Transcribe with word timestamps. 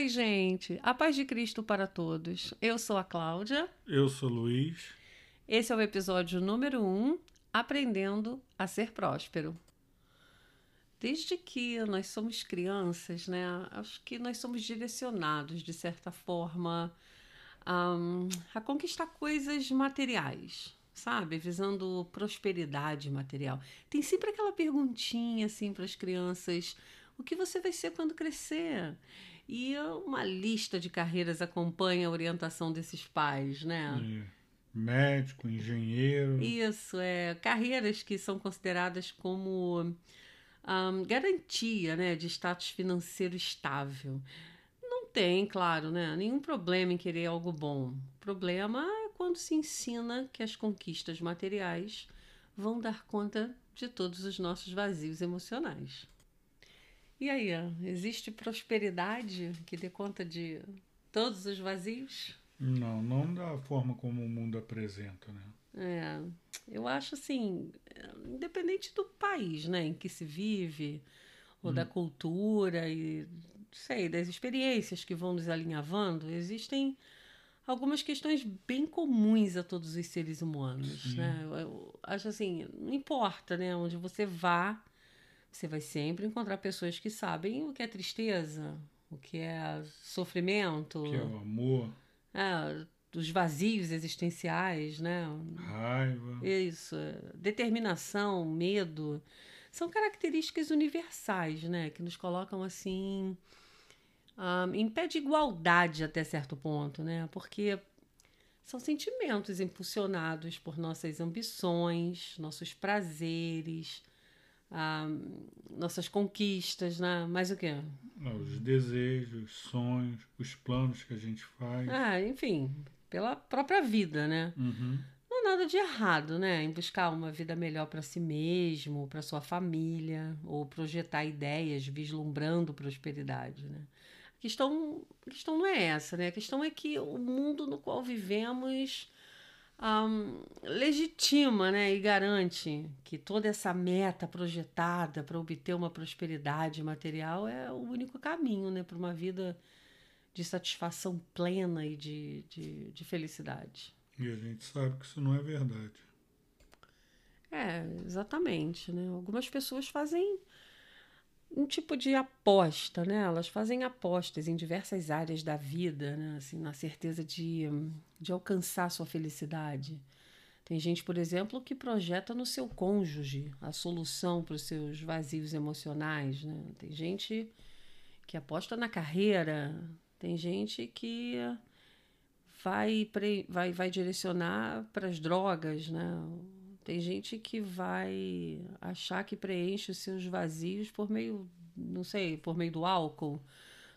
Oi, 0.00 0.08
gente. 0.08 0.80
A 0.82 0.94
paz 0.94 1.14
de 1.14 1.26
Cristo 1.26 1.62
para 1.62 1.86
todos. 1.86 2.54
Eu 2.58 2.78
sou 2.78 2.96
a 2.96 3.04
Cláudia. 3.04 3.68
Eu 3.86 4.08
sou 4.08 4.30
o 4.30 4.32
Luiz. 4.32 4.94
Esse 5.46 5.74
é 5.74 5.76
o 5.76 5.80
episódio 5.82 6.40
número 6.40 6.80
1, 6.80 6.86
um, 6.86 7.18
Aprendendo 7.52 8.40
a 8.58 8.66
Ser 8.66 8.92
Próspero. 8.92 9.54
Desde 10.98 11.36
que 11.36 11.84
nós 11.84 12.06
somos 12.06 12.42
crianças, 12.42 13.28
né? 13.28 13.44
Acho 13.72 14.02
que 14.02 14.18
nós 14.18 14.38
somos 14.38 14.62
direcionados, 14.62 15.62
de 15.62 15.74
certa 15.74 16.10
forma, 16.10 16.90
um, 17.66 18.26
a 18.54 18.60
conquistar 18.62 19.06
coisas 19.06 19.70
materiais, 19.70 20.74
sabe? 20.94 21.36
Visando 21.36 22.08
prosperidade 22.10 23.10
material. 23.10 23.60
Tem 23.90 24.00
sempre 24.00 24.30
aquela 24.30 24.52
perguntinha, 24.52 25.44
assim, 25.44 25.74
para 25.74 25.84
as 25.84 25.94
crianças: 25.94 26.74
o 27.18 27.22
que 27.22 27.36
você 27.36 27.60
vai 27.60 27.70
ser 27.70 27.90
quando 27.90 28.14
crescer? 28.14 28.96
E 29.52 29.76
uma 30.06 30.22
lista 30.22 30.78
de 30.78 30.88
carreiras 30.88 31.42
acompanha 31.42 32.06
a 32.06 32.10
orientação 32.12 32.72
desses 32.72 33.04
pais, 33.08 33.64
né? 33.64 34.24
É. 34.24 34.40
Médico, 34.72 35.48
engenheiro. 35.48 36.40
Isso, 36.40 36.96
é. 37.00 37.34
Carreiras 37.34 38.00
que 38.04 38.16
são 38.16 38.38
consideradas 38.38 39.10
como 39.10 39.80
um, 39.82 41.02
garantia 41.02 41.96
né, 41.96 42.14
de 42.14 42.28
status 42.28 42.68
financeiro 42.68 43.34
estável. 43.34 44.22
Não 44.80 45.06
tem, 45.06 45.44
claro, 45.46 45.90
né, 45.90 46.14
nenhum 46.14 46.38
problema 46.38 46.92
em 46.92 46.96
querer 46.96 47.26
algo 47.26 47.52
bom. 47.52 47.88
O 47.88 48.18
problema 48.20 48.86
é 48.86 49.08
quando 49.14 49.34
se 49.34 49.56
ensina 49.56 50.30
que 50.32 50.44
as 50.44 50.54
conquistas 50.54 51.20
materiais 51.20 52.06
vão 52.56 52.80
dar 52.80 53.04
conta 53.04 53.52
de 53.74 53.88
todos 53.88 54.24
os 54.24 54.38
nossos 54.38 54.72
vazios 54.72 55.20
emocionais. 55.20 56.08
E 57.20 57.28
aí, 57.28 57.50
existe 57.82 58.30
prosperidade 58.30 59.52
que 59.66 59.76
dê 59.76 59.90
conta 59.90 60.24
de 60.24 60.60
todos 61.12 61.44
os 61.44 61.58
vazios? 61.58 62.34
Não, 62.58 63.02
não 63.02 63.34
da 63.34 63.58
forma 63.58 63.94
como 63.94 64.24
o 64.24 64.28
mundo 64.28 64.56
apresenta, 64.56 65.30
né? 65.30 65.42
É, 65.74 66.20
eu 66.66 66.88
acho 66.88 67.14
assim, 67.14 67.70
independente 68.26 68.94
do 68.94 69.04
país, 69.04 69.68
né, 69.68 69.84
em 69.84 69.94
que 69.94 70.08
se 70.08 70.24
vive, 70.24 71.02
ou 71.62 71.70
hum. 71.70 71.74
da 71.74 71.84
cultura 71.84 72.88
e, 72.88 73.26
sei, 73.70 74.08
das 74.08 74.26
experiências 74.26 75.04
que 75.04 75.14
vão 75.14 75.34
nos 75.34 75.48
alinhavando, 75.48 76.28
existem 76.30 76.96
algumas 77.66 78.02
questões 78.02 78.42
bem 78.66 78.86
comuns 78.86 79.56
a 79.56 79.62
todos 79.62 79.94
os 79.94 80.06
seres 80.06 80.42
humanos, 80.42 81.02
Sim. 81.02 81.16
né? 81.16 81.40
Eu, 81.44 81.54
eu 81.56 82.00
acho 82.02 82.28
assim, 82.28 82.66
não 82.74 82.92
importa, 82.92 83.56
né, 83.56 83.76
onde 83.76 83.96
você 83.96 84.26
vá, 84.26 84.82
você 85.50 85.66
vai 85.66 85.80
sempre 85.80 86.26
encontrar 86.26 86.58
pessoas 86.58 86.98
que 86.98 87.10
sabem 87.10 87.68
o 87.68 87.72
que 87.72 87.82
é 87.82 87.86
tristeza, 87.86 88.78
o 89.10 89.16
que 89.16 89.38
é 89.38 89.82
sofrimento, 90.02 91.00
o 91.00 91.10
que 91.10 91.16
é 91.16 91.22
o 91.22 91.36
amor. 91.38 91.90
É, 92.32 92.86
dos 93.10 93.28
vazios 93.30 93.90
existenciais, 93.90 95.00
né? 95.00 95.26
Raiva. 95.56 96.46
Isso, 96.46 96.96
determinação, 97.34 98.44
medo, 98.44 99.20
são 99.70 99.90
características 99.90 100.70
universais, 100.70 101.64
né? 101.64 101.90
Que 101.90 102.02
nos 102.02 102.16
colocam 102.16 102.62
assim 102.62 103.36
um, 104.38 104.74
em 104.74 104.88
pé 104.88 105.06
de 105.06 105.18
igualdade 105.18 106.04
até 106.04 106.22
certo 106.22 106.56
ponto, 106.56 107.02
né? 107.02 107.28
Porque 107.32 107.78
são 108.64 108.78
sentimentos 108.78 109.58
impulsionados 109.58 110.58
por 110.58 110.78
nossas 110.78 111.20
ambições, 111.20 112.36
nossos 112.38 112.72
prazeres, 112.72 114.02
um, 114.70 115.46
nossas 115.78 116.08
conquistas, 116.08 116.98
né? 117.00 117.26
Mais 117.26 117.50
o 117.50 117.56
quê? 117.56 117.76
Os 118.40 118.58
desejos, 118.58 119.50
sonhos, 119.52 120.20
os 120.38 120.54
planos 120.54 121.02
que 121.02 121.14
a 121.14 121.18
gente 121.18 121.44
faz. 121.44 121.88
Ah, 121.88 122.20
enfim, 122.20 122.74
pela 123.08 123.34
própria 123.34 123.82
vida, 123.82 124.28
né? 124.28 124.52
Uhum. 124.56 124.98
Não 125.30 125.40
há 125.40 125.50
nada 125.50 125.66
de 125.66 125.76
errado, 125.76 126.38
né? 126.38 126.62
Em 126.62 126.70
buscar 126.70 127.10
uma 127.10 127.32
vida 127.32 127.56
melhor 127.56 127.86
para 127.86 128.02
si 128.02 128.20
mesmo, 128.20 129.06
para 129.08 129.22
sua 129.22 129.40
família, 129.40 130.36
ou 130.44 130.66
projetar 130.66 131.24
ideias 131.24 131.86
vislumbrando 131.86 132.74
prosperidade, 132.74 133.66
né? 133.66 133.80
A 134.38 134.40
questão, 134.40 135.02
a 135.26 135.30
questão 135.30 135.58
não 135.58 135.66
é 135.66 135.82
essa, 135.84 136.16
né? 136.16 136.28
A 136.28 136.32
questão 136.32 136.64
é 136.64 136.70
que 136.70 136.98
o 136.98 137.18
mundo 137.18 137.66
no 137.66 137.78
qual 137.78 138.02
vivemos 138.02 139.10
um, 139.80 140.42
legitima 140.62 141.70
né, 141.70 141.94
e 141.94 142.00
garante 142.00 142.88
que 143.02 143.16
toda 143.16 143.48
essa 143.48 143.72
meta 143.72 144.26
projetada 144.26 145.22
para 145.22 145.38
obter 145.38 145.74
uma 145.74 145.90
prosperidade 145.90 146.82
material 146.82 147.48
é 147.48 147.72
o 147.72 147.76
único 147.76 148.18
caminho 148.18 148.70
né, 148.70 148.82
para 148.82 148.96
uma 148.96 149.14
vida 149.14 149.58
de 150.34 150.44
satisfação 150.44 151.20
plena 151.32 151.86
e 151.86 151.96
de, 151.96 152.44
de, 152.48 152.92
de 152.92 153.04
felicidade. 153.04 153.94
E 154.18 154.30
a 154.30 154.36
gente 154.36 154.64
sabe 154.64 154.98
que 154.98 155.06
isso 155.06 155.20
não 155.20 155.34
é 155.34 155.38
verdade. 155.38 155.92
É, 157.50 157.84
exatamente. 158.06 158.92
Né? 158.92 159.08
Algumas 159.08 159.48
pessoas 159.48 159.88
fazem 159.88 160.38
um 161.50 161.66
tipo 161.66 161.96
de 161.96 162.14
aposta, 162.14 163.04
né? 163.04 163.22
Elas 163.22 163.48
fazem 163.48 163.82
apostas 163.82 164.46
em 164.46 164.56
diversas 164.56 165.10
áreas 165.10 165.42
da 165.42 165.56
vida, 165.56 166.16
né? 166.16 166.36
Assim, 166.36 166.58
na 166.58 166.72
certeza 166.72 167.24
de, 167.24 167.68
de 168.20 168.32
alcançar 168.32 168.90
sua 168.90 169.06
felicidade. 169.06 170.00
Tem 170.64 170.78
gente, 170.78 171.02
por 171.02 171.18
exemplo, 171.18 171.60
que 171.60 171.74
projeta 171.74 172.32
no 172.32 172.46
seu 172.46 172.68
cônjuge 172.68 173.50
a 173.60 173.72
solução 173.72 174.42
para 174.42 174.54
os 174.54 174.62
seus 174.62 175.00
vazios 175.00 175.52
emocionais, 175.52 176.44
né? 176.44 176.64
Tem 176.78 176.92
gente 176.92 177.48
que 178.26 178.36
aposta 178.36 178.76
na 178.76 178.88
carreira, 178.88 179.74
tem 180.18 180.36
gente 180.36 180.86
que 180.86 181.36
vai, 182.62 183.10
vai, 183.48 183.72
vai 183.72 183.90
direcionar 183.90 184.84
para 184.92 185.08
as 185.08 185.18
drogas, 185.18 185.88
né? 185.88 186.22
Tem 186.84 187.00
gente 187.00 187.38
que 187.38 187.60
vai 187.60 188.60
achar 188.80 189.22
que 189.24 189.36
preenche 189.36 189.92
os 189.92 189.98
seus 189.98 190.24
vazios 190.24 190.90
por 190.90 191.10
meio, 191.10 191.48
não 191.76 192.02
sei, 192.02 192.36
por 192.36 192.56
meio 192.56 192.72
do 192.72 192.84
álcool. 192.84 193.40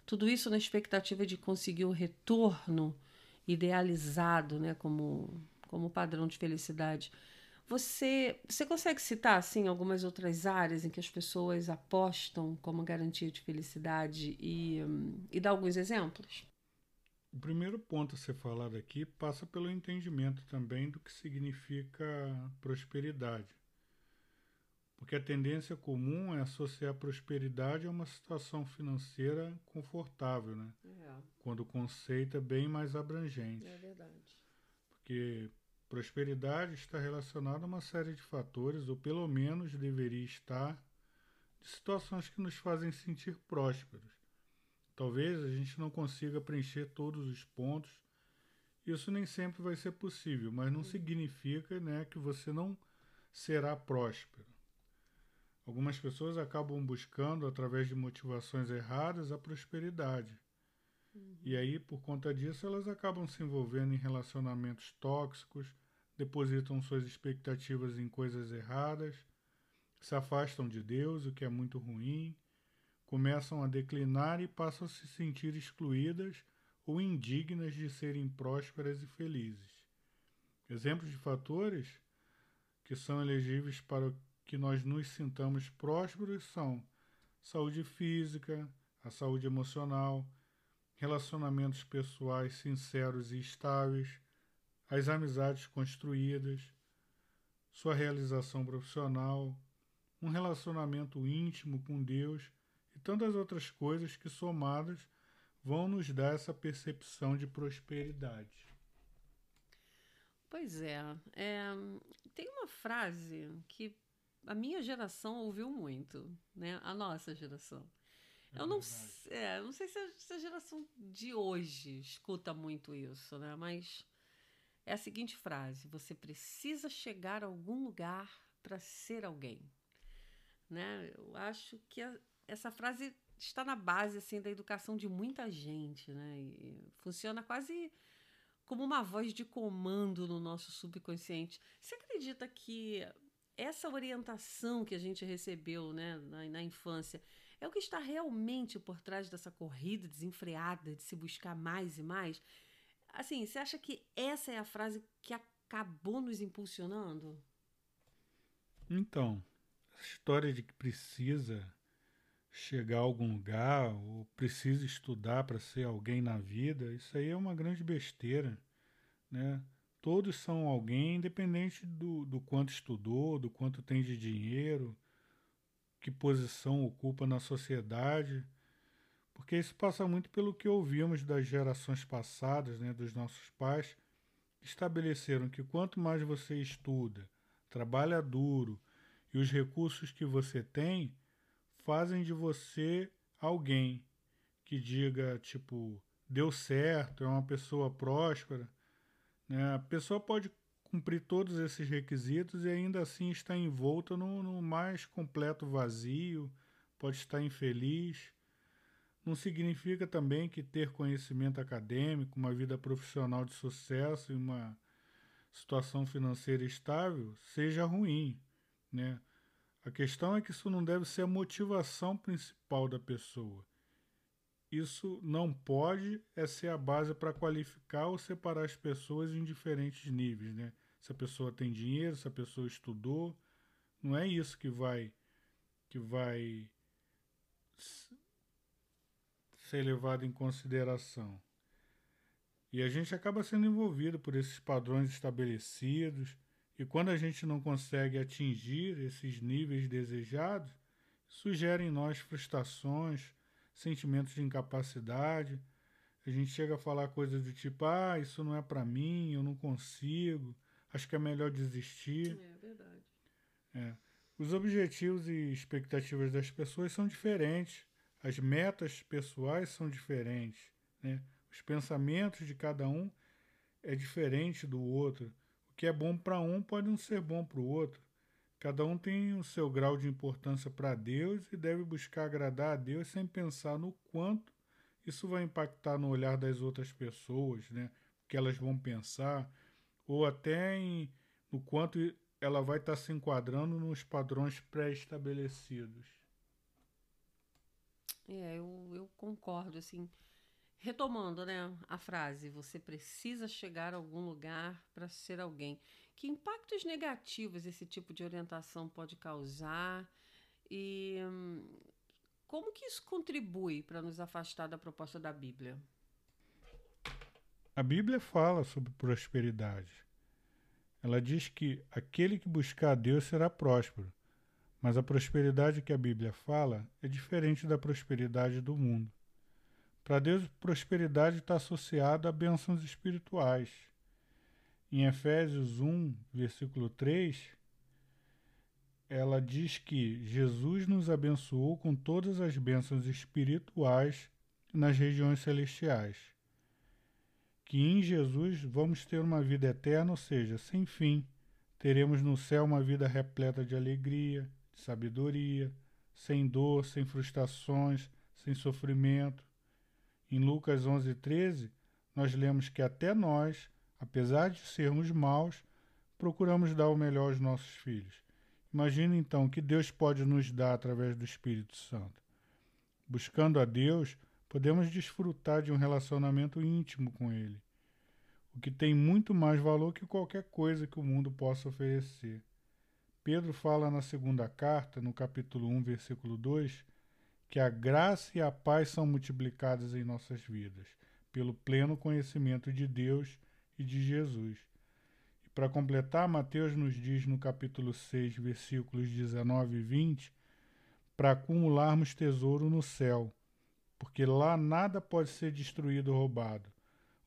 Tudo 0.05 0.29
isso 0.29 0.49
na 0.49 0.57
expectativa 0.57 1.25
de 1.25 1.37
conseguir 1.37 1.85
o 1.85 1.91
retorno 1.91 2.95
idealizado, 3.47 4.59
né, 4.59 4.73
como, 4.75 5.29
como 5.67 5.89
padrão 5.89 6.27
de 6.27 6.37
felicidade. 6.37 7.11
Você, 7.67 8.39
você 8.47 8.65
consegue 8.65 9.01
citar 9.01 9.37
assim 9.37 9.67
algumas 9.67 10.03
outras 10.03 10.45
áreas 10.45 10.83
em 10.83 10.89
que 10.89 10.99
as 10.99 11.09
pessoas 11.09 11.69
apostam 11.69 12.57
como 12.61 12.83
garantia 12.83 13.31
de 13.31 13.41
felicidade 13.41 14.35
e, 14.39 14.79
e 15.31 15.39
dar 15.39 15.51
alguns 15.51 15.77
exemplos? 15.77 16.45
O 17.33 17.39
primeiro 17.39 17.79
ponto 17.79 18.13
a 18.13 18.17
ser 18.17 18.35
falado 18.35 18.77
aqui 18.77 19.05
passa 19.05 19.43
pelo 19.43 19.69
entendimento 19.69 20.43
também 20.43 20.91
do 20.91 20.99
que 20.99 21.11
significa 21.11 22.05
prosperidade. 22.61 23.47
Porque 24.97 25.15
a 25.15 25.19
tendência 25.19 25.75
comum 25.75 26.35
é 26.35 26.41
associar 26.41 26.93
prosperidade 26.93 27.87
a 27.87 27.89
uma 27.89 28.05
situação 28.05 28.63
financeira 28.63 29.59
confortável, 29.65 30.55
né? 30.55 30.71
É. 30.85 31.15
Quando 31.39 31.61
o 31.61 31.65
conceito 31.65 32.37
é 32.37 32.39
bem 32.39 32.67
mais 32.67 32.95
abrangente. 32.95 33.65
É 33.65 33.77
verdade. 33.77 34.37
Porque 34.91 35.49
prosperidade 35.89 36.75
está 36.75 36.99
relacionada 36.99 37.65
a 37.65 37.67
uma 37.67 37.81
série 37.81 38.13
de 38.13 38.21
fatores, 38.21 38.87
ou 38.87 38.95
pelo 38.95 39.27
menos 39.27 39.73
deveria 39.73 40.23
estar, 40.23 40.73
de 41.59 41.67
situações 41.67 42.29
que 42.29 42.39
nos 42.39 42.55
fazem 42.55 42.91
sentir 42.91 43.35
prósperos. 43.47 44.22
Talvez 44.95 45.43
a 45.43 45.49
gente 45.49 45.79
não 45.79 45.89
consiga 45.89 46.39
preencher 46.39 46.85
todos 46.87 47.27
os 47.27 47.43
pontos. 47.43 47.91
Isso 48.85 49.09
nem 49.11 49.25
sempre 49.25 49.61
vai 49.61 49.75
ser 49.75 49.93
possível, 49.93 50.51
mas 50.51 50.71
não 50.71 50.83
significa 50.83 51.79
né, 51.79 52.05
que 52.05 52.19
você 52.19 52.51
não 52.51 52.77
será 53.31 53.75
próspero. 53.75 54.45
Algumas 55.65 55.97
pessoas 55.97 56.37
acabam 56.37 56.85
buscando, 56.85 57.47
através 57.47 57.87
de 57.87 57.95
motivações 57.95 58.69
erradas, 58.69 59.31
a 59.31 59.37
prosperidade. 59.37 60.37
Uhum. 61.15 61.37
E 61.43 61.55
aí, 61.55 61.79
por 61.79 62.01
conta 62.01 62.33
disso, 62.33 62.65
elas 62.65 62.87
acabam 62.87 63.27
se 63.27 63.41
envolvendo 63.41 63.93
em 63.93 63.97
relacionamentos 63.97 64.91
tóxicos, 64.99 65.73
depositam 66.17 66.81
suas 66.81 67.05
expectativas 67.05 67.97
em 67.97 68.09
coisas 68.09 68.51
erradas, 68.51 69.15
se 69.99 70.13
afastam 70.13 70.67
de 70.67 70.83
Deus, 70.83 71.25
o 71.25 71.31
que 71.31 71.45
é 71.45 71.49
muito 71.49 71.79
ruim, 71.79 72.35
começam 73.13 73.63
a 73.63 73.67
declinar 73.67 74.41
e 74.41 74.47
passam 74.47 74.87
a 74.87 74.89
se 74.89 75.07
sentir 75.07 75.55
excluídas 75.55 76.43
ou 76.83 76.99
indignas 76.99 77.75
de 77.75 77.87
serem 77.87 78.27
prósperas 78.27 79.03
e 79.03 79.05
felizes. 79.05 79.85
Exemplos 80.67 81.11
de 81.11 81.17
fatores 81.17 82.01
que 82.83 82.95
são 82.95 83.21
elegíveis 83.21 83.79
para 83.79 84.11
que 84.47 84.57
nós 84.57 84.83
nos 84.83 85.09
sintamos 85.09 85.69
prósperos 85.69 86.43
são 86.45 86.83
saúde 87.43 87.83
física, 87.83 88.67
a 89.03 89.11
saúde 89.11 89.45
emocional, 89.45 90.27
relacionamentos 90.95 91.83
pessoais 91.83 92.55
sinceros 92.55 93.31
e 93.31 93.37
estáveis, 93.37 94.19
as 94.89 95.07
amizades 95.07 95.67
construídas, 95.67 96.67
sua 97.71 97.93
realização 97.93 98.65
profissional, 98.65 99.55
um 100.19 100.29
relacionamento 100.29 101.27
íntimo 101.27 101.79
com 101.83 102.01
Deus 102.01 102.51
tantas 103.03 103.35
outras 103.35 103.69
coisas 103.69 104.15
que, 104.15 104.29
somadas, 104.29 105.07
vão 105.63 105.87
nos 105.87 106.09
dar 106.09 106.33
essa 106.33 106.53
percepção 106.53 107.37
de 107.37 107.47
prosperidade. 107.47 108.73
Pois 110.49 110.81
é, 110.81 111.01
é, 111.33 111.71
tem 112.35 112.47
uma 112.47 112.67
frase 112.67 113.63
que 113.67 113.95
a 114.45 114.53
minha 114.53 114.81
geração 114.81 115.37
ouviu 115.37 115.69
muito, 115.69 116.29
né? 116.55 116.79
A 116.83 116.93
nossa 116.93 117.33
geração. 117.33 117.89
É 118.53 118.61
eu 118.61 118.67
não, 118.67 118.79
é, 119.29 119.61
não 119.61 119.71
sei 119.71 119.87
se 119.87 119.97
a, 119.97 120.11
se 120.15 120.33
a, 120.33 120.37
geração 120.37 120.87
de 120.95 121.33
hoje 121.33 121.99
escuta 121.99 122.53
muito 122.53 122.93
isso, 122.93 123.39
né? 123.39 123.55
Mas 123.55 124.05
é 124.85 124.93
a 124.93 124.97
seguinte 124.97 125.35
frase: 125.35 125.87
você 125.87 126.13
precisa 126.13 126.89
chegar 126.89 127.43
a 127.43 127.47
algum 127.47 127.83
lugar 127.83 128.31
para 128.61 128.79
ser 128.79 129.25
alguém, 129.25 129.59
né? 130.69 131.11
Eu 131.17 131.35
acho 131.35 131.79
que 131.89 132.01
a, 132.01 132.15
essa 132.47 132.71
frase 132.71 133.15
está 133.37 133.63
na 133.63 133.75
base 133.75 134.17
assim 134.17 134.41
da 134.41 134.49
educação 134.49 134.95
de 134.95 135.07
muita 135.07 135.49
gente, 135.51 136.13
né? 136.13 136.39
E 136.39 136.91
funciona 136.99 137.43
quase 137.43 137.91
como 138.65 138.83
uma 138.83 139.03
voz 139.03 139.33
de 139.33 139.43
comando 139.43 140.27
no 140.27 140.39
nosso 140.39 140.71
subconsciente. 140.71 141.59
Você 141.81 141.95
acredita 141.95 142.47
que 142.47 143.05
essa 143.57 143.89
orientação 143.89 144.85
que 144.85 144.95
a 144.95 144.99
gente 144.99 145.25
recebeu 145.25 145.93
né, 145.93 146.17
na, 146.17 146.45
na 146.45 146.63
infância 146.63 147.21
é 147.59 147.67
o 147.67 147.71
que 147.71 147.79
está 147.79 147.99
realmente 147.99 148.79
por 148.79 148.99
trás 148.99 149.29
dessa 149.29 149.51
corrida 149.51 150.07
desenfreada 150.07 150.95
de 150.95 151.01
se 151.01 151.15
buscar 151.15 151.55
mais 151.55 151.97
e 151.97 152.03
mais? 152.03 152.41
Assim, 153.09 153.45
você 153.45 153.59
acha 153.59 153.77
que 153.77 154.01
essa 154.15 154.51
é 154.51 154.57
a 154.57 154.65
frase 154.65 155.03
que 155.21 155.33
acabou 155.33 156.19
nos 156.19 156.41
impulsionando? 156.41 157.41
Então, 158.89 159.43
essa 159.93 160.03
história 160.03 160.51
de 160.51 160.63
que 160.63 160.73
precisa 160.73 161.73
chegar 162.55 162.99
a 162.99 163.01
algum 163.01 163.33
lugar 163.33 163.91
ou 163.91 164.25
precisa 164.37 164.85
estudar 164.85 165.43
para 165.43 165.59
ser 165.59 165.85
alguém 165.85 166.21
na 166.21 166.37
vida, 166.37 166.93
isso 166.93 167.17
aí 167.17 167.29
é 167.29 167.35
uma 167.35 167.55
grande 167.55 167.83
besteira, 167.83 168.55
né? 169.29 169.61
Todos 169.99 170.35
são 170.35 170.67
alguém, 170.67 171.15
independente 171.15 171.83
do, 171.85 172.25
do 172.25 172.39
quanto 172.39 172.71
estudou, 172.71 173.39
do 173.39 173.49
quanto 173.49 173.81
tem 173.81 174.03
de 174.03 174.15
dinheiro, 174.17 174.95
que 175.99 176.11
posição 176.11 176.85
ocupa 176.85 177.25
na 177.25 177.39
sociedade, 177.39 178.45
porque 179.33 179.57
isso 179.57 179.73
passa 179.73 180.07
muito 180.07 180.29
pelo 180.29 180.53
que 180.53 180.67
ouvimos 180.67 181.23
das 181.23 181.47
gerações 181.47 182.05
passadas, 182.05 182.79
né, 182.79 182.93
dos 182.93 183.15
nossos 183.15 183.49
pais, 183.57 183.97
que 184.59 184.67
estabeleceram 184.67 185.49
que 185.49 185.63
quanto 185.63 185.99
mais 185.99 186.21
você 186.21 186.61
estuda, 186.61 187.27
trabalha 187.69 188.21
duro 188.21 188.79
e 189.33 189.39
os 189.39 189.49
recursos 189.49 190.11
que 190.11 190.25
você 190.25 190.61
tem 190.61 191.15
fazem 191.83 192.23
de 192.23 192.33
você 192.33 193.11
alguém 193.39 194.05
que 194.65 194.79
diga, 194.79 195.37
tipo, 195.39 196.01
deu 196.27 196.51
certo, 196.51 197.23
é 197.23 197.27
uma 197.27 197.45
pessoa 197.45 197.93
próspera. 197.93 198.69
Né? 199.47 199.75
A 199.75 199.79
pessoa 199.79 200.19
pode 200.19 200.51
cumprir 200.83 201.21
todos 201.21 201.57
esses 201.59 201.89
requisitos 201.89 202.65
e 202.65 202.69
ainda 202.69 203.01
assim 203.01 203.29
está 203.29 203.55
envolta 203.55 204.15
no, 204.15 204.41
no 204.43 204.61
mais 204.61 205.05
completo 205.05 205.65
vazio, 205.65 206.51
pode 206.97 207.17
estar 207.17 207.41
infeliz. 207.41 208.31
Não 209.25 209.35
significa 209.35 210.05
também 210.05 210.49
que 210.49 210.61
ter 210.61 210.91
conhecimento 210.91 211.59
acadêmico, 211.59 212.37
uma 212.37 212.53
vida 212.53 212.77
profissional 212.77 213.45
de 213.45 213.53
sucesso 213.53 214.31
e 214.31 214.35
uma 214.35 214.77
situação 215.51 216.05
financeira 216.05 216.63
estável 216.63 217.37
seja 217.41 217.85
ruim, 217.85 218.41
né? 218.91 219.19
A 219.85 219.91
questão 219.91 220.35
é 220.35 220.41
que 220.41 220.51
isso 220.51 220.69
não 220.69 220.83
deve 220.83 221.05
ser 221.05 221.23
a 221.23 221.27
motivação 221.27 222.15
principal 222.15 222.87
da 222.87 222.99
pessoa 222.99 223.65
isso 224.75 225.19
não 225.21 225.53
pode 225.53 226.21
é 226.35 226.47
ser 226.47 226.69
a 226.69 226.77
base 226.77 227.13
para 227.13 227.33
qualificar 227.33 228.07
ou 228.07 228.17
separar 228.17 228.65
as 228.65 228.75
pessoas 228.75 229.31
em 229.31 229.43
diferentes 229.43 230.11
níveis, 230.11 230.53
né? 230.55 230.73
Se 230.99 231.11
a 231.11 231.15
pessoa 231.15 231.51
tem 231.51 231.71
dinheiro, 231.71 232.15
se 232.15 232.27
a 232.27 232.31
pessoa 232.31 232.65
estudou, 232.65 233.37
não 234.01 234.17
é 234.17 234.27
isso 234.27 234.57
que 234.57 234.69
vai 234.69 235.13
que 235.89 235.99
vai 235.99 236.67
ser 239.69 239.83
levado 239.83 240.25
em 240.25 240.31
consideração. 240.31 241.39
E 242.71 242.81
a 242.81 242.89
gente 242.89 243.13
acaba 243.13 243.43
sendo 243.43 243.67
envolvido 243.67 244.17
por 244.17 244.33
esses 244.33 244.59
padrões 244.59 245.11
estabelecidos, 245.11 246.35
e 246.77 246.85
quando 246.85 247.09
a 247.09 247.17
gente 247.17 247.45
não 247.45 247.61
consegue 247.61 248.17
atingir 248.17 248.99
esses 248.99 249.41
níveis 249.41 249.87
desejados, 249.87 250.73
isso 251.27 251.53
gera 251.53 251.83
em 251.83 251.91
nós 251.91 252.17
frustrações, 252.19 253.33
sentimentos 253.73 254.33
de 254.33 254.41
incapacidade. 254.41 255.59
A 256.25 256.29
gente 256.29 256.51
chega 256.51 256.75
a 256.75 256.77
falar 256.77 257.09
coisas 257.09 257.43
do 257.43 257.51
tipo: 257.53 257.85
ah, 257.85 258.17
isso 258.19 258.43
não 258.43 258.55
é 258.55 258.61
para 258.61 258.85
mim, 258.85 259.33
eu 259.33 259.43
não 259.43 259.55
consigo, 259.55 260.55
acho 260.93 261.07
que 261.07 261.15
é 261.15 261.19
melhor 261.19 261.51
desistir. 261.51 262.39
É 262.39 262.57
verdade. 262.59 263.03
É. 263.75 263.95
Os 264.37 264.53
objetivos 264.53 265.27
e 265.27 265.51
expectativas 265.51 266.31
das 266.31 266.49
pessoas 266.49 266.91
são 266.91 267.07
diferentes, 267.07 267.85
as 268.21 268.39
metas 268.39 269.03
pessoais 269.03 269.69
são 269.69 269.89
diferentes, 269.89 270.71
né? 271.01 271.21
os 271.51 271.61
pensamentos 271.61 272.47
de 272.47 272.55
cada 272.55 272.87
um 272.87 273.11
é 273.83 273.95
diferente 273.95 274.65
do 274.65 274.81
outro. 274.81 275.33
Que 275.83 275.87
é 275.87 275.91
bom 275.91 276.17
para 276.17 276.39
um 276.39 276.61
pode 276.61 276.87
não 276.87 276.95
ser 276.95 277.19
bom 277.19 277.43
para 277.43 277.59
o 277.59 277.67
outro. 277.67 278.01
Cada 278.57 278.85
um 278.85 278.97
tem 278.97 279.33
o 279.33 279.43
seu 279.43 279.69
grau 279.69 279.97
de 279.97 280.07
importância 280.07 280.71
para 280.71 280.95
Deus 280.95 281.51
e 281.51 281.57
deve 281.57 281.83
buscar 281.83 282.23
agradar 282.23 282.71
a 282.71 282.75
Deus 282.77 283.09
sem 283.09 283.27
pensar 283.27 283.77
no 283.77 283.91
quanto 284.09 284.53
isso 285.05 285.27
vai 285.27 285.43
impactar 285.43 285.97
no 285.97 286.07
olhar 286.07 286.37
das 286.37 286.61
outras 286.61 286.93
pessoas, 286.93 287.69
né? 287.69 287.91
O 288.23 288.27
que 288.29 288.37
elas 288.37 288.55
vão 288.55 288.79
pensar, 288.79 289.51
ou 290.07 290.25
até 290.25 290.77
em, 290.77 291.11
no 291.51 291.59
quanto 291.59 291.99
ela 292.39 292.61
vai 292.61 292.77
estar 292.77 292.93
tá 292.93 292.95
se 292.95 293.11
enquadrando 293.11 293.77
nos 293.77 294.05
padrões 294.05 294.61
pré-estabelecidos. 294.61 296.07
É, 298.25 298.57
eu, 298.57 298.89
eu 298.93 299.09
concordo, 299.17 299.77
assim. 299.77 300.09
Retomando, 300.83 301.45
né, 301.45 301.73
a 301.87 301.97
frase, 301.97 302.49
você 302.49 302.77
precisa 302.77 303.47
chegar 303.47 303.93
a 303.93 303.95
algum 303.95 304.19
lugar 304.19 304.83
para 304.93 305.07
ser 305.07 305.39
alguém. 305.39 305.79
Que 306.13 306.27
impactos 306.27 306.83
negativos 306.83 307.65
esse 307.65 307.85
tipo 307.85 308.13
de 308.13 308.21
orientação 308.21 308.89
pode 308.89 309.15
causar 309.15 310.05
e 310.69 311.19
como 312.45 312.73
que 312.73 312.83
isso 312.83 313.01
contribui 313.05 313.81
para 313.81 314.01
nos 314.01 314.19
afastar 314.19 314.67
da 314.67 314.77
proposta 314.77 315.17
da 315.17 315.31
Bíblia? 315.31 315.81
A 317.73 317.81
Bíblia 317.81 318.19
fala 318.19 318.65
sobre 318.65 318.91
prosperidade. 318.91 320.05
Ela 321.01 321.21
diz 321.21 321.47
que 321.47 321.81
aquele 321.91 322.37
que 322.37 322.49
buscar 322.49 322.91
a 322.91 322.95
Deus 322.95 323.23
será 323.23 323.49
próspero. 323.49 324.11
Mas 324.81 324.97
a 324.97 325.01
prosperidade 325.01 325.81
que 325.81 325.93
a 325.93 325.97
Bíblia 325.97 326.33
fala 326.33 326.85
é 327.01 327.07
diferente 327.07 327.65
da 327.65 327.77
prosperidade 327.77 328.59
do 328.59 328.75
mundo. 328.75 329.09
Para 330.03 330.19
Deus, 330.19 330.47
prosperidade 330.59 331.37
está 331.37 331.55
associada 331.55 332.27
a 332.27 332.31
bênçãos 332.31 332.83
espirituais. 332.83 333.69
Em 334.91 335.05
Efésios 335.05 335.79
1, 335.79 336.13
versículo 336.33 336.89
3, 336.89 337.49
ela 339.09 339.41
diz 339.41 339.77
que 339.77 340.25
Jesus 340.25 340.87
nos 340.87 341.09
abençoou 341.09 341.77
com 341.77 341.95
todas 341.95 342.41
as 342.41 342.57
bênçãos 342.57 343.05
espirituais 343.05 344.29
nas 344.73 344.97
regiões 344.97 345.39
celestiais. 345.39 346.17
Que 347.63 347.79
em 347.79 348.01
Jesus 348.01 348.61
vamos 348.61 349.05
ter 349.05 349.19
uma 349.19 349.41
vida 349.41 349.67
eterna, 349.67 350.11
ou 350.11 350.17
seja, 350.17 350.57
sem 350.57 350.85
fim. 350.85 351.25
Teremos 351.79 352.21
no 352.21 352.35
céu 352.35 352.65
uma 352.65 352.81
vida 352.81 353.07
repleta 353.07 353.63
de 353.63 353.75
alegria, 353.75 354.49
de 354.73 354.81
sabedoria, 354.81 355.71
sem 356.13 356.47
dor, 356.47 356.85
sem 356.85 357.05
frustrações, 357.05 358.11
sem 358.35 358.53
sofrimento. 358.53 359.43
Em 360.33 360.39
Lucas 360.39 360.85
11, 360.85 361.13
13, 361.15 361.71
nós 362.15 362.33
lemos 362.33 362.69
que 362.69 362.81
até 362.81 363.13
nós 363.13 363.69
Apesar 364.03 364.49
de 364.49 364.59
sermos 364.59 365.09
maus, 365.11 365.63
procuramos 366.17 366.75
dar 366.75 366.89
o 366.89 366.97
melhor 366.97 367.29
aos 367.29 367.39
nossos 367.39 367.69
filhos. 367.77 368.21
Imagine 368.73 369.15
então 369.15 369.45
o 369.45 369.49
que 369.49 369.61
Deus 369.61 369.91
pode 369.91 370.25
nos 370.25 370.51
dar 370.51 370.73
através 370.73 371.15
do 371.15 371.23
Espírito 371.23 371.73
Santo. 371.77 372.21
Buscando 373.07 373.61
a 373.61 373.65
Deus, 373.65 374.17
podemos 374.49 374.91
desfrutar 374.91 375.61
de 375.61 375.71
um 375.71 375.77
relacionamento 375.77 376.61
íntimo 376.61 377.13
com 377.13 377.31
Ele, 377.31 377.61
o 378.53 378.59
que 378.59 378.69
tem 378.69 378.93
muito 378.93 379.33
mais 379.33 379.61
valor 379.61 379.93
que 379.93 380.05
qualquer 380.05 380.43
coisa 380.43 380.85
que 380.85 380.99
o 380.99 381.03
mundo 381.03 381.31
possa 381.31 381.69
oferecer. 381.69 382.43
Pedro 383.23 383.53
fala 383.53 383.89
na 383.89 384.01
segunda 384.01 384.49
carta, 384.49 384.99
no 384.99 385.13
capítulo 385.13 385.69
1, 385.69 385.81
versículo 385.81 386.35
2, 386.35 386.83
que 387.53 387.59
a 387.59 387.69
graça 387.69 388.31
e 388.33 388.41
a 388.41 388.51
paz 388.51 388.89
são 388.89 389.05
multiplicadas 389.05 389.93
em 389.93 390.03
nossas 390.03 390.41
vidas, 390.41 390.87
pelo 391.31 391.53
pleno 391.53 391.95
conhecimento 391.95 392.73
de 392.73 392.87
Deus 392.87 393.37
e 393.77 393.83
de 393.83 394.01
Jesus. 394.01 394.57
E 395.45 395.49
para 395.51 395.69
completar, 395.69 396.27
Mateus 396.27 396.75
nos 396.75 396.95
diz 396.95 397.27
no 397.27 397.37
capítulo 397.37 397.93
6, 397.93 398.37
versículos 398.37 399.07
19 399.07 399.77
e 399.77 399.81
20, 399.83 400.33
para 401.15 401.33
acumularmos 401.33 402.15
tesouro 402.15 402.71
no 402.71 402.81
céu, 402.81 403.31
porque 403.99 404.25
lá 404.25 404.57
nada 404.57 404.99
pode 404.99 405.29
ser 405.29 405.51
destruído 405.51 406.07
ou 406.07 406.17
roubado. 406.17 406.67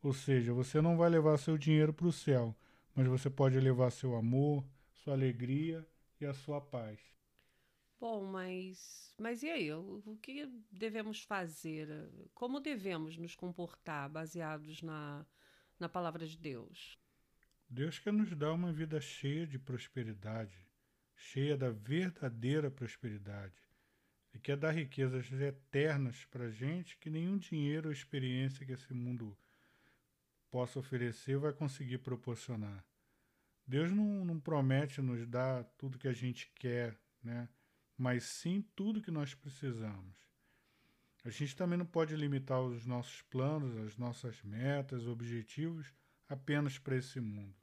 Ou 0.02 0.12
seja, 0.12 0.52
você 0.52 0.80
não 0.80 0.96
vai 0.96 1.08
levar 1.08 1.38
seu 1.38 1.56
dinheiro 1.56 1.92
para 1.92 2.08
o 2.08 2.12
céu, 2.12 2.52
mas 2.96 3.06
você 3.06 3.30
pode 3.30 3.60
levar 3.60 3.92
seu 3.92 4.16
amor, 4.16 4.66
sua 4.92 5.12
alegria 5.12 5.86
e 6.20 6.26
a 6.26 6.34
sua 6.34 6.60
paz. 6.60 6.98
Bom, 7.98 8.24
mas, 8.24 9.14
mas 9.18 9.42
e 9.42 9.48
aí? 9.48 9.72
O, 9.72 10.18
que 10.20 10.46
devemos 10.70 11.22
fazer? 11.22 11.88
Como 12.34 12.60
devemos 12.60 13.16
nos 13.16 13.34
comportar 13.34 14.10
baseados 14.10 14.82
na, 14.82 15.24
na 15.78 15.88
palavra 15.88 16.26
de 16.26 16.36
Deus? 16.36 16.98
Deus 17.68 17.98
quer 17.98 18.12
nos 18.12 18.34
dar 18.36 18.52
uma 18.52 18.72
vida 18.72 19.00
cheia 19.00 19.46
de 19.46 19.58
prosperidade, 19.58 20.58
cheia 21.16 21.56
da 21.56 21.70
verdadeira 21.70 22.70
prosperidade. 22.70 23.56
Ele 24.32 24.42
quer 24.42 24.56
dar 24.58 24.72
riquezas 24.72 25.32
eternas 25.32 26.26
para 26.26 26.50
gente 26.50 26.98
que 26.98 27.08
nenhum 27.08 27.38
dinheiro 27.38 27.88
ou 27.88 27.92
experiência 27.92 28.66
que 28.66 28.72
esse 28.72 28.92
mundo 28.92 29.36
possa 30.50 30.78
oferecer 30.78 31.38
vai 31.38 31.52
conseguir 31.52 31.98
proporcionar. 31.98 32.84
Deus 33.66 33.90
não, 33.90 34.24
não 34.24 34.38
promete 34.38 35.00
nos 35.00 35.26
dar 35.26 35.64
tudo 35.76 35.98
que 35.98 36.06
a 36.06 36.12
gente 36.12 36.52
quer, 36.54 36.96
né? 37.22 37.48
Mas 37.96 38.24
sim 38.24 38.62
tudo 38.74 39.00
que 39.00 39.10
nós 39.10 39.34
precisamos. 39.34 40.16
A 41.24 41.30
gente 41.30 41.56
também 41.56 41.78
não 41.78 41.86
pode 41.86 42.14
limitar 42.14 42.60
os 42.60 42.86
nossos 42.86 43.22
planos, 43.22 43.76
as 43.78 43.96
nossas 43.96 44.42
metas, 44.42 45.06
objetivos 45.06 45.92
apenas 46.28 46.78
para 46.78 46.96
esse 46.96 47.20
mundo. 47.20 47.56